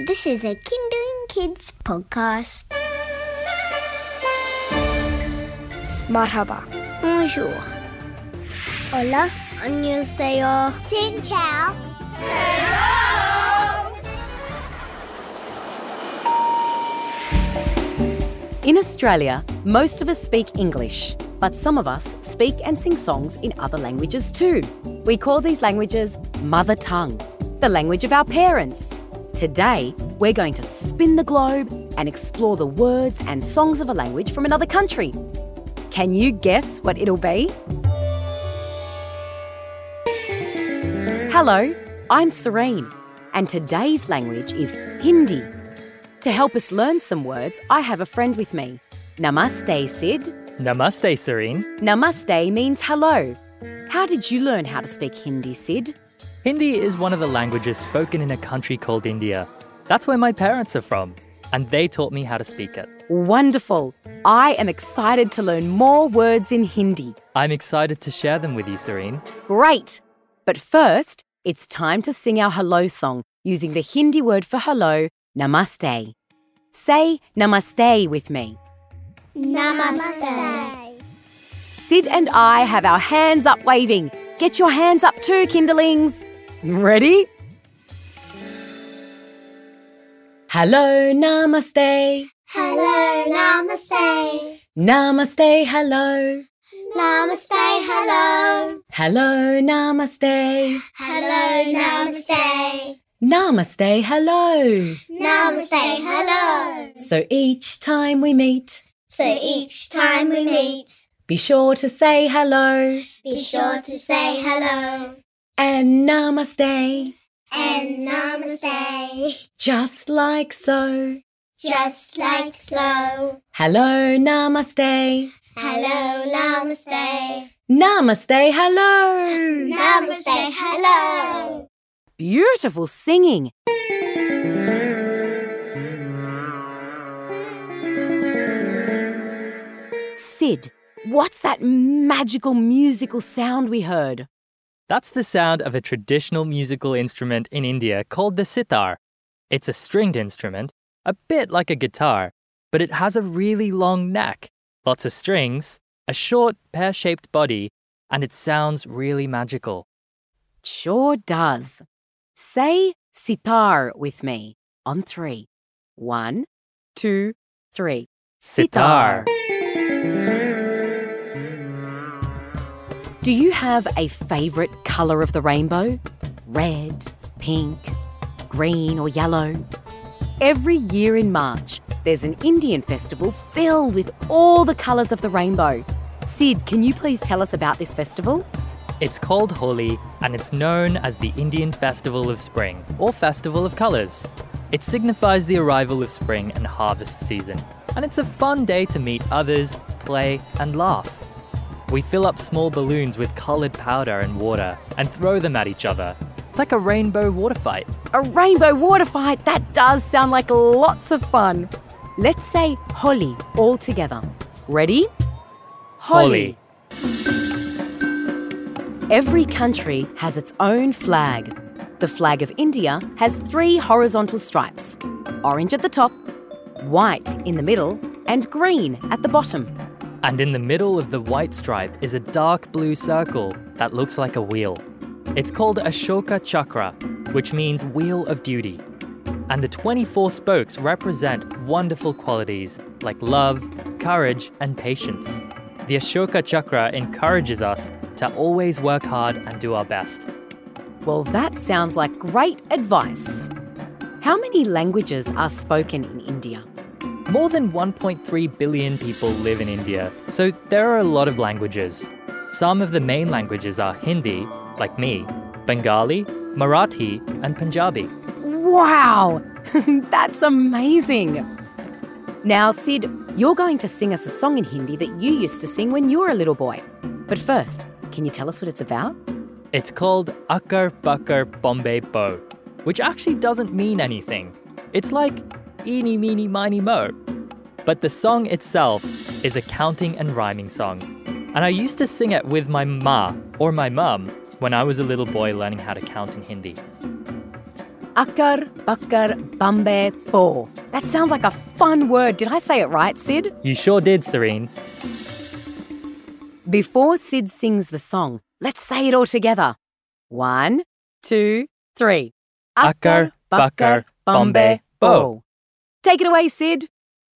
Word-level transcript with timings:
This 0.00 0.26
is 0.26 0.42
a 0.42 0.54
Kinderling 0.54 1.28
Kids 1.28 1.70
podcast. 1.84 2.64
Marhaba. 6.08 6.64
Bonjour. 7.02 7.52
Hola. 8.90 9.28
Annyeonghaseyo, 9.60 10.72
Xin 10.88 11.20
chào. 11.20 11.74
Hello. 12.16 13.92
In 18.64 18.78
Australia, 18.78 19.44
most 19.64 20.00
of 20.00 20.08
us 20.08 20.22
speak 20.22 20.56
English, 20.56 21.16
but 21.38 21.54
some 21.54 21.76
of 21.76 21.86
us 21.86 22.16
speak 22.22 22.54
and 22.64 22.78
sing 22.78 22.96
songs 22.96 23.36
in 23.42 23.52
other 23.58 23.76
languages 23.76 24.32
too. 24.32 24.62
We 25.04 25.18
call 25.18 25.42
these 25.42 25.60
languages 25.60 26.16
mother 26.40 26.76
tongue, 26.76 27.20
the 27.60 27.68
language 27.68 28.04
of 28.04 28.12
our 28.14 28.24
parents 28.24 28.91
Today, 29.42 29.92
we're 30.20 30.32
going 30.32 30.54
to 30.54 30.62
spin 30.62 31.16
the 31.16 31.24
globe 31.24 31.68
and 31.98 32.08
explore 32.08 32.56
the 32.56 32.64
words 32.64 33.20
and 33.26 33.42
songs 33.42 33.80
of 33.80 33.88
a 33.88 33.92
language 33.92 34.30
from 34.30 34.44
another 34.44 34.66
country. 34.66 35.12
Can 35.90 36.14
you 36.14 36.30
guess 36.30 36.78
what 36.82 36.96
it'll 36.96 37.16
be? 37.16 37.50
Hello, 41.32 41.74
I'm 42.08 42.30
Serene, 42.30 42.88
and 43.34 43.48
today's 43.48 44.08
language 44.08 44.52
is 44.52 44.70
Hindi. 45.02 45.42
To 46.20 46.30
help 46.30 46.54
us 46.54 46.70
learn 46.70 47.00
some 47.00 47.24
words, 47.24 47.56
I 47.68 47.80
have 47.80 48.00
a 48.00 48.06
friend 48.06 48.36
with 48.36 48.54
me. 48.54 48.78
Namaste, 49.16 49.88
Sid. 49.88 50.32
Namaste, 50.60 51.18
Serene. 51.18 51.64
Namaste 51.80 52.52
means 52.52 52.78
hello. 52.80 53.34
How 53.88 54.06
did 54.06 54.30
you 54.30 54.40
learn 54.40 54.64
how 54.66 54.82
to 54.82 54.86
speak 54.86 55.16
Hindi, 55.16 55.54
Sid? 55.54 55.96
Hindi 56.44 56.80
is 56.80 56.96
one 56.96 57.12
of 57.12 57.20
the 57.20 57.28
languages 57.28 57.78
spoken 57.78 58.20
in 58.20 58.32
a 58.32 58.36
country 58.36 58.76
called 58.76 59.06
India. 59.06 59.46
That's 59.86 60.08
where 60.08 60.18
my 60.18 60.32
parents 60.32 60.74
are 60.74 60.80
from, 60.80 61.14
and 61.52 61.70
they 61.70 61.86
taught 61.86 62.12
me 62.12 62.24
how 62.24 62.36
to 62.36 62.42
speak 62.42 62.76
it. 62.76 62.88
Wonderful. 63.08 63.94
I 64.24 64.54
am 64.54 64.68
excited 64.68 65.30
to 65.32 65.42
learn 65.42 65.68
more 65.68 66.08
words 66.08 66.50
in 66.50 66.64
Hindi. 66.64 67.14
I'm 67.36 67.52
excited 67.52 68.00
to 68.00 68.10
share 68.10 68.40
them 68.40 68.56
with 68.56 68.66
you, 68.66 68.76
Serene. 68.76 69.22
Great. 69.46 70.00
But 70.44 70.58
first, 70.58 71.22
it's 71.44 71.68
time 71.68 72.02
to 72.02 72.12
sing 72.12 72.40
our 72.40 72.50
hello 72.50 72.88
song 72.88 73.22
using 73.44 73.74
the 73.74 73.80
Hindi 73.80 74.20
word 74.20 74.44
for 74.44 74.58
hello, 74.58 75.06
namaste. 75.38 76.12
Say 76.72 77.20
namaste 77.36 78.08
with 78.08 78.30
me. 78.30 78.58
Namaste. 79.36 81.00
Sid 81.76 82.08
and 82.08 82.28
I 82.30 82.62
have 82.62 82.84
our 82.84 82.98
hands 82.98 83.46
up 83.46 83.62
waving. 83.64 84.10
Get 84.38 84.58
your 84.58 84.70
hands 84.70 85.04
up 85.04 85.14
too, 85.22 85.46
Kinderlings. 85.46 86.21
Ready? 86.64 87.26
Hello, 90.48 91.12
namaste. 91.12 92.28
Hello, 92.46 93.24
namaste. 93.26 94.60
Namaste, 94.78 95.66
hello. 95.66 96.42
Namaste, 96.96 97.64
hello. 97.88 98.80
Hello, 98.92 99.60
namaste. 99.60 100.80
Hello, 100.94 101.72
namaste. 101.72 103.00
Namaste, 103.20 104.02
hello. 104.04 104.94
Namaste, 105.10 105.96
hello. 105.98 106.92
So 106.96 107.24
each 107.28 107.80
time 107.80 108.20
we 108.20 108.34
meet, 108.34 108.82
So 109.08 109.24
each 109.42 109.90
time 109.90 110.30
we 110.30 110.44
meet, 110.44 110.86
be 111.26 111.36
sure 111.36 111.74
to 111.74 111.88
say 111.88 112.28
hello 112.28 113.02
be 113.24 113.38
sure 113.38 113.80
to 113.82 113.98
say 113.98 114.40
hello 114.42 115.14
and 115.58 116.08
namaste, 116.08 117.14
and 117.52 117.98
namaste. 118.00 119.48
just 119.58 120.08
like 120.08 120.52
so. 120.52 121.18
Just 121.58 122.18
like 122.18 122.52
so. 122.54 123.40
Hello, 123.54 124.16
namaste. 124.18 125.30
Hello, 125.56 126.24
namaste. 126.32 127.50
Namaste, 127.70 128.52
hello. 128.52 129.70
Namaste, 129.70 130.50
hello. 130.52 131.68
Beautiful 132.18 132.86
singing. 132.86 133.50
Sid, 140.16 140.72
what's 141.06 141.40
that 141.40 141.62
magical 141.62 142.54
musical 142.54 143.20
sound 143.20 143.68
we 143.68 143.82
heard? 143.82 144.26
That's 144.88 145.10
the 145.10 145.24
sound 145.24 145.62
of 145.62 145.74
a 145.74 145.80
traditional 145.80 146.44
musical 146.44 146.94
instrument 146.94 147.48
in 147.50 147.64
India 147.64 148.04
called 148.04 148.36
the 148.36 148.44
sitar. 148.44 148.98
It's 149.50 149.68
a 149.68 149.72
stringed 149.72 150.16
instrument, 150.16 150.72
a 151.04 151.14
bit 151.28 151.50
like 151.50 151.70
a 151.70 151.76
guitar, 151.76 152.32
but 152.70 152.82
it 152.82 152.92
has 152.92 153.16
a 153.16 153.22
really 153.22 153.70
long 153.70 154.12
neck, 154.12 154.48
lots 154.84 155.04
of 155.04 155.12
strings, 155.12 155.78
a 156.08 156.12
short 156.12 156.56
pear 156.72 156.92
shaped 156.92 157.30
body, 157.32 157.70
and 158.10 158.24
it 158.24 158.32
sounds 158.32 158.86
really 158.86 159.26
magical. 159.26 159.86
Sure 160.64 161.16
does. 161.16 161.82
Say 162.36 162.94
sitar 163.14 163.92
with 163.94 164.22
me 164.22 164.56
on 164.84 165.02
three. 165.02 165.46
One, 165.96 166.44
two, 166.94 167.32
three. 167.72 168.08
Sitar. 168.40 169.24
Do 173.22 173.30
you 173.30 173.52
have 173.52 173.86
a 173.96 174.08
favourite 174.08 174.72
colour 174.84 175.22
of 175.22 175.30
the 175.30 175.40
rainbow? 175.40 175.96
Red, 176.48 177.06
pink, 177.38 177.78
green, 178.48 178.98
or 178.98 179.08
yellow? 179.08 179.54
Every 180.40 180.78
year 180.78 181.16
in 181.16 181.30
March, 181.30 181.80
there's 182.02 182.24
an 182.24 182.34
Indian 182.42 182.82
festival 182.82 183.30
filled 183.30 183.94
with 183.94 184.10
all 184.28 184.64
the 184.64 184.74
colours 184.74 185.12
of 185.12 185.20
the 185.20 185.28
rainbow. 185.28 185.84
Sid, 186.26 186.66
can 186.66 186.82
you 186.82 186.92
please 186.92 187.20
tell 187.20 187.40
us 187.40 187.54
about 187.54 187.78
this 187.78 187.94
festival? 187.94 188.44
It's 189.00 189.20
called 189.20 189.52
Holi 189.52 190.00
and 190.20 190.34
it's 190.34 190.52
known 190.52 190.96
as 190.96 191.16
the 191.16 191.32
Indian 191.36 191.70
Festival 191.70 192.28
of 192.28 192.40
Spring 192.40 192.84
or 192.98 193.12
Festival 193.12 193.64
of 193.64 193.76
Colours. 193.76 194.26
It 194.72 194.82
signifies 194.82 195.46
the 195.46 195.58
arrival 195.58 196.02
of 196.02 196.10
spring 196.10 196.50
and 196.56 196.66
harvest 196.66 197.20
season, 197.20 197.62
and 197.94 198.04
it's 198.04 198.18
a 198.18 198.24
fun 198.24 198.64
day 198.64 198.84
to 198.86 198.98
meet 198.98 199.22
others, 199.30 199.76
play, 200.00 200.40
and 200.58 200.74
laugh. 200.74 201.21
We 201.92 202.00
fill 202.00 202.26
up 202.26 202.38
small 202.38 202.70
balloons 202.70 203.18
with 203.18 203.34
coloured 203.34 203.74
powder 203.74 204.20
and 204.20 204.40
water 204.40 204.78
and 204.96 205.10
throw 205.10 205.38
them 205.38 205.54
at 205.54 205.66
each 205.66 205.84
other. 205.84 206.16
It's 206.48 206.58
like 206.58 206.72
a 206.72 206.78
rainbow 206.78 207.30
water 207.30 207.54
fight. 207.54 207.86
A 208.14 208.22
rainbow 208.22 208.74
water 208.74 209.04
fight, 209.04 209.44
that 209.44 209.74
does 209.74 210.02
sound 210.02 210.30
like 210.30 210.48
lots 210.50 211.10
of 211.10 211.22
fun. 211.22 211.68
Let's 212.16 212.42
say 212.44 212.76
Holi 212.92 213.36
all 213.58 213.76
together. 213.76 214.22
Ready? 214.68 215.06
Holi. 215.98 216.56
Every 219.10 219.44
country 219.44 220.06
has 220.16 220.38
its 220.38 220.54
own 220.60 220.94
flag. 220.94 221.54
The 221.98 222.08
flag 222.08 222.40
of 222.40 222.50
India 222.56 223.00
has 223.16 223.36
three 223.40 223.76
horizontal 223.76 224.38
stripes 224.38 224.96
orange 225.44 225.74
at 225.74 225.82
the 225.82 225.90
top, 225.90 226.12
white 226.84 227.28
in 227.46 227.56
the 227.56 227.62
middle, 227.62 228.00
and 228.26 228.48
green 228.50 228.98
at 229.10 229.20
the 229.20 229.28
bottom. 229.28 229.66
And 230.24 230.40
in 230.40 230.52
the 230.52 230.58
middle 230.60 231.00
of 231.00 231.10
the 231.10 231.20
white 231.20 231.52
stripe 231.52 231.96
is 232.00 232.14
a 232.14 232.20
dark 232.20 232.70
blue 232.70 232.94
circle 232.94 233.56
that 233.74 233.92
looks 233.92 234.18
like 234.18 234.36
a 234.36 234.40
wheel. 234.40 234.78
It's 235.34 235.50
called 235.50 235.78
Ashoka 235.78 236.42
Chakra, 236.44 236.92
which 237.32 237.52
means 237.52 237.84
wheel 237.86 238.24
of 238.26 238.44
duty. 238.44 238.78
And 239.50 239.64
the 239.64 239.68
24 239.68 240.30
spokes 240.30 240.78
represent 240.78 241.60
wonderful 241.62 242.14
qualities 242.14 242.78
like 243.02 243.20
love, 243.20 243.68
courage, 243.98 244.52
and 244.60 244.78
patience. 244.78 245.40
The 245.88 245.96
Ashoka 245.96 246.44
Chakra 246.44 246.92
encourages 246.92 247.60
us 247.60 247.90
to 248.16 248.32
always 248.36 248.80
work 248.80 249.02
hard 249.02 249.34
and 249.34 249.60
do 249.60 249.74
our 249.74 249.84
best. 249.84 250.28
Well, 251.04 251.24
that 251.24 251.58
sounds 251.58 251.96
like 251.96 252.16
great 252.20 252.62
advice. 252.70 253.26
How 254.20 254.38
many 254.38 254.64
languages 254.64 255.26
are 255.36 255.50
spoken 255.50 256.04
in 256.04 256.20
India? 256.20 256.64
More 257.32 257.48
than 257.48 257.72
1.3 257.72 258.58
billion 258.58 258.98
people 258.98 259.30
live 259.30 259.62
in 259.62 259.68
India, 259.70 260.12
so 260.28 260.50
there 260.68 260.90
are 260.90 260.98
a 260.98 261.02
lot 261.02 261.28
of 261.28 261.38
languages. 261.38 262.10
Some 262.50 262.82
of 262.82 262.90
the 262.90 263.00
main 263.00 263.30
languages 263.30 263.80
are 263.80 263.94
Hindi, 263.94 264.46
like 264.78 264.98
me, 264.98 265.24
Bengali, 265.64 266.24
Marathi, 266.60 267.26
and 267.42 267.56
Punjabi. 267.56 268.06
Wow! 268.42 269.42
That's 270.10 270.42
amazing! 270.42 271.40
Now, 272.44 272.70
Sid, 272.70 273.10
you're 273.34 273.54
going 273.54 273.78
to 273.78 273.88
sing 273.88 274.12
us 274.12 274.26
a 274.26 274.28
song 274.28 274.58
in 274.58 274.64
Hindi 274.64 274.96
that 274.96 275.18
you 275.18 275.32
used 275.32 275.62
to 275.62 275.66
sing 275.66 275.90
when 275.90 276.10
you 276.10 276.18
were 276.18 276.28
a 276.28 276.34
little 276.34 276.54
boy. 276.54 276.82
But 277.02 277.38
first, 277.38 277.86
can 278.10 278.26
you 278.26 278.30
tell 278.30 278.50
us 278.50 278.60
what 278.60 278.68
it's 278.68 278.82
about? 278.82 279.16
It's 279.72 279.90
called 279.90 280.34
Akar 280.50 280.90
Bakkar 281.00 281.50
Bombay 281.62 282.00
Bo, 282.00 282.38
which 282.84 283.00
actually 283.00 283.36
doesn't 283.36 283.72
mean 283.72 284.02
anything. 284.02 284.54
It's 284.92 285.12
like 285.12 285.38
eeny 285.86 286.18
meeny 286.18 286.46
miny 286.46 286.82
mo. 286.82 287.21
But 287.84 288.00
the 288.00 288.10
song 288.10 288.46
itself 288.46 289.04
is 289.44 289.56
a 289.56 289.62
counting 289.62 290.16
and 290.16 290.36
rhyming 290.36 290.68
song. 290.68 291.02
And 291.54 291.64
I 291.64 291.68
used 291.68 291.98
to 291.98 292.06
sing 292.06 292.32
it 292.32 292.44
with 292.46 292.68
my 292.68 292.84
ma 292.84 293.34
or 293.58 293.72
my 293.72 293.88
mum 293.88 294.28
when 294.60 294.72
I 294.72 294.84
was 294.84 294.98
a 294.98 295.02
little 295.02 295.26
boy 295.26 295.54
learning 295.54 295.80
how 295.80 295.94
to 295.94 296.00
count 296.00 296.34
in 296.34 296.42
Hindi. 296.42 296.76
Akar 298.14 298.68
bakar 298.84 299.34
bambe 299.58 300.12
bo. 300.30 300.68
That 300.92 301.04
sounds 301.06 301.30
like 301.30 301.44
a 301.44 301.50
fun 301.50 302.08
word. 302.08 302.36
Did 302.36 302.48
I 302.48 302.58
say 302.58 302.80
it 302.80 302.86
right, 302.86 303.18
Sid? 303.18 303.54
You 303.62 303.74
sure 303.74 304.00
did, 304.00 304.24
Serene. 304.24 304.68
Before 306.68 307.16
Sid 307.16 307.50
sings 307.50 307.88
the 307.88 307.98
song, 307.98 308.40
let's 308.60 308.80
say 308.80 309.08
it 309.08 309.14
all 309.14 309.26
together. 309.26 309.76
One, 310.28 310.84
two, 311.22 311.66
three. 311.96 312.32
Akar, 312.78 313.32
bakar, 313.50 314.04
bombe, 314.26 314.80
bo. 315.00 315.42
Take 316.02 316.20
it 316.20 316.26
away, 316.26 316.48
Sid. 316.48 316.88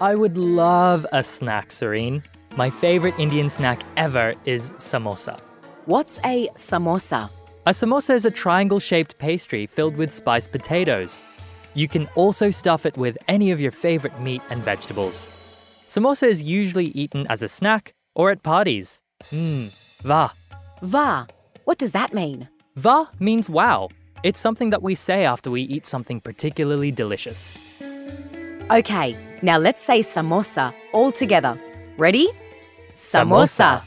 I 0.00 0.14
would 0.14 0.38
love 0.38 1.04
a 1.12 1.24
snack, 1.24 1.72
Serene. 1.72 2.22
My 2.56 2.70
favorite 2.70 3.18
Indian 3.18 3.48
snack 3.48 3.82
ever 3.96 4.34
is 4.44 4.70
samosa. 4.72 5.40
What's 5.86 6.20
a 6.24 6.48
samosa? 6.54 7.30
A 7.66 7.70
samosa 7.70 8.14
is 8.14 8.24
a 8.24 8.30
triangle 8.30 8.78
shaped 8.78 9.18
pastry 9.18 9.66
filled 9.66 9.96
with 9.96 10.12
spiced 10.12 10.52
potatoes. 10.52 11.24
You 11.74 11.88
can 11.88 12.08
also 12.14 12.50
stuff 12.52 12.86
it 12.86 12.96
with 12.96 13.18
any 13.26 13.50
of 13.50 13.60
your 13.60 13.72
favorite 13.72 14.20
meat 14.20 14.40
and 14.50 14.62
vegetables. 14.62 15.30
Samosa 15.88 16.28
is 16.28 16.42
usually 16.42 16.86
eaten 16.86 17.26
as 17.28 17.42
a 17.42 17.48
snack 17.48 17.92
or 18.14 18.30
at 18.30 18.44
parties. 18.44 19.02
Mmm, 19.24 19.74
va. 20.02 20.32
Va. 20.80 21.26
What 21.64 21.78
does 21.78 21.90
that 21.90 22.14
mean? 22.14 22.48
Va 22.76 23.10
means 23.18 23.50
wow. 23.50 23.88
It's 24.22 24.38
something 24.38 24.70
that 24.70 24.82
we 24.82 24.94
say 24.94 25.24
after 25.24 25.50
we 25.50 25.62
eat 25.62 25.86
something 25.86 26.20
particularly 26.20 26.92
delicious. 26.92 27.58
Okay, 28.70 29.16
now 29.40 29.56
let's 29.56 29.80
say 29.80 30.02
samosa 30.02 30.74
all 30.92 31.10
together. 31.10 31.58
Ready? 31.96 32.28
Samosa. 32.94 33.82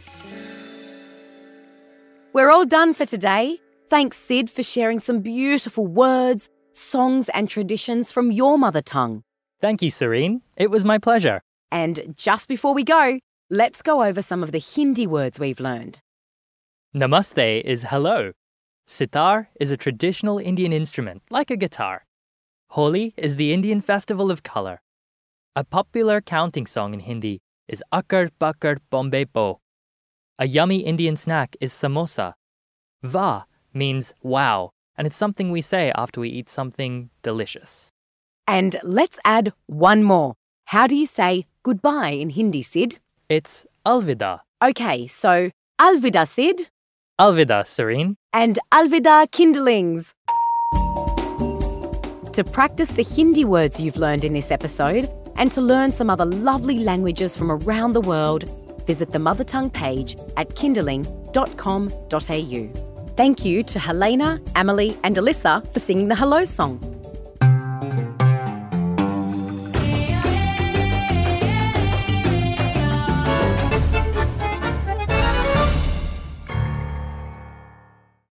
We're 2.33 2.49
all 2.49 2.65
done 2.65 2.95
for 2.95 3.05
today. 3.05 3.59
Thanks, 3.89 4.17
Sid, 4.17 4.49
for 4.49 4.63
sharing 4.63 4.99
some 4.99 5.19
beautiful 5.19 5.85
words, 5.85 6.49
songs, 6.73 7.29
and 7.29 7.47
traditions 7.47 8.11
from 8.11 8.31
your 8.31 8.57
mother 8.57 8.81
tongue. 8.81 9.21
Thank 9.59 9.83
you, 9.83 9.91
Serene. 9.91 10.41
It 10.57 10.71
was 10.71 10.83
my 10.83 10.97
pleasure. 10.97 11.41
And 11.71 12.15
just 12.17 12.47
before 12.47 12.73
we 12.73 12.83
go, 12.83 13.19
let's 13.51 13.83
go 13.83 14.03
over 14.03 14.23
some 14.23 14.41
of 14.41 14.51
the 14.51 14.57
Hindi 14.57 15.05
words 15.05 15.39
we've 15.39 15.59
learned. 15.59 15.99
Namaste 16.95 17.61
is 17.63 17.83
hello. 17.83 18.31
Sitar 18.87 19.49
is 19.59 19.69
a 19.71 19.77
traditional 19.77 20.39
Indian 20.39 20.73
instrument, 20.73 21.21
like 21.29 21.51
a 21.51 21.55
guitar. 21.55 22.03
Holi 22.75 23.13
is 23.17 23.35
the 23.35 23.51
Indian 23.51 23.81
festival 23.81 24.31
of 24.31 24.43
color. 24.43 24.81
A 25.57 25.63
popular 25.65 26.21
counting 26.21 26.65
song 26.65 26.93
in 26.93 27.01
Hindi 27.01 27.41
is 27.67 27.83
Akar 27.91 28.29
Bakar 28.39 28.77
Bombe 28.89 29.25
Bo. 29.33 29.59
A 30.39 30.47
yummy 30.47 30.77
Indian 30.77 31.17
snack 31.17 31.57
is 31.59 31.73
samosa. 31.73 32.35
Va 33.03 33.45
means 33.73 34.13
wow, 34.23 34.69
and 34.95 35.05
it's 35.05 35.17
something 35.17 35.51
we 35.51 35.61
say 35.61 35.91
after 35.97 36.21
we 36.21 36.29
eat 36.29 36.47
something 36.47 37.09
delicious. 37.23 37.89
And 38.47 38.79
let's 38.83 39.19
add 39.25 39.51
one 39.65 40.01
more. 40.05 40.35
How 40.67 40.87
do 40.87 40.95
you 40.95 41.07
say 41.07 41.47
goodbye 41.63 42.11
in 42.11 42.29
Hindi, 42.29 42.63
Sid? 42.63 42.99
It's 43.27 43.65
Alvida. 43.85 44.39
Okay, 44.63 45.07
so 45.07 45.51
Alvida, 45.77 46.25
Sid, 46.25 46.69
Alvida, 47.19 47.67
Serene. 47.67 48.15
and 48.33 48.57
Alvida 48.71 49.27
Kinderlings. 49.29 50.13
To 52.33 52.43
practice 52.45 52.89
the 52.89 53.03
Hindi 53.03 53.43
words 53.43 53.79
you've 53.79 53.97
learned 53.97 54.23
in 54.23 54.33
this 54.33 54.51
episode 54.51 55.09
and 55.35 55.51
to 55.51 55.59
learn 55.59 55.91
some 55.91 56.09
other 56.09 56.23
lovely 56.23 56.79
languages 56.79 57.35
from 57.35 57.51
around 57.51 57.91
the 57.91 58.01
world, 58.01 58.49
visit 58.87 59.11
the 59.11 59.19
Mother 59.19 59.43
Tongue 59.43 59.69
page 59.69 60.15
at 60.37 60.47
kinderling.com.au. 60.49 63.15
Thank 63.17 63.45
you 63.45 63.63
to 63.63 63.79
Helena, 63.79 64.41
Emily, 64.55 64.97
and 65.03 65.17
Alyssa 65.17 65.73
for 65.73 65.79
singing 65.81 66.07
the 66.07 66.15
Hello 66.15 66.45
song. 66.45 66.90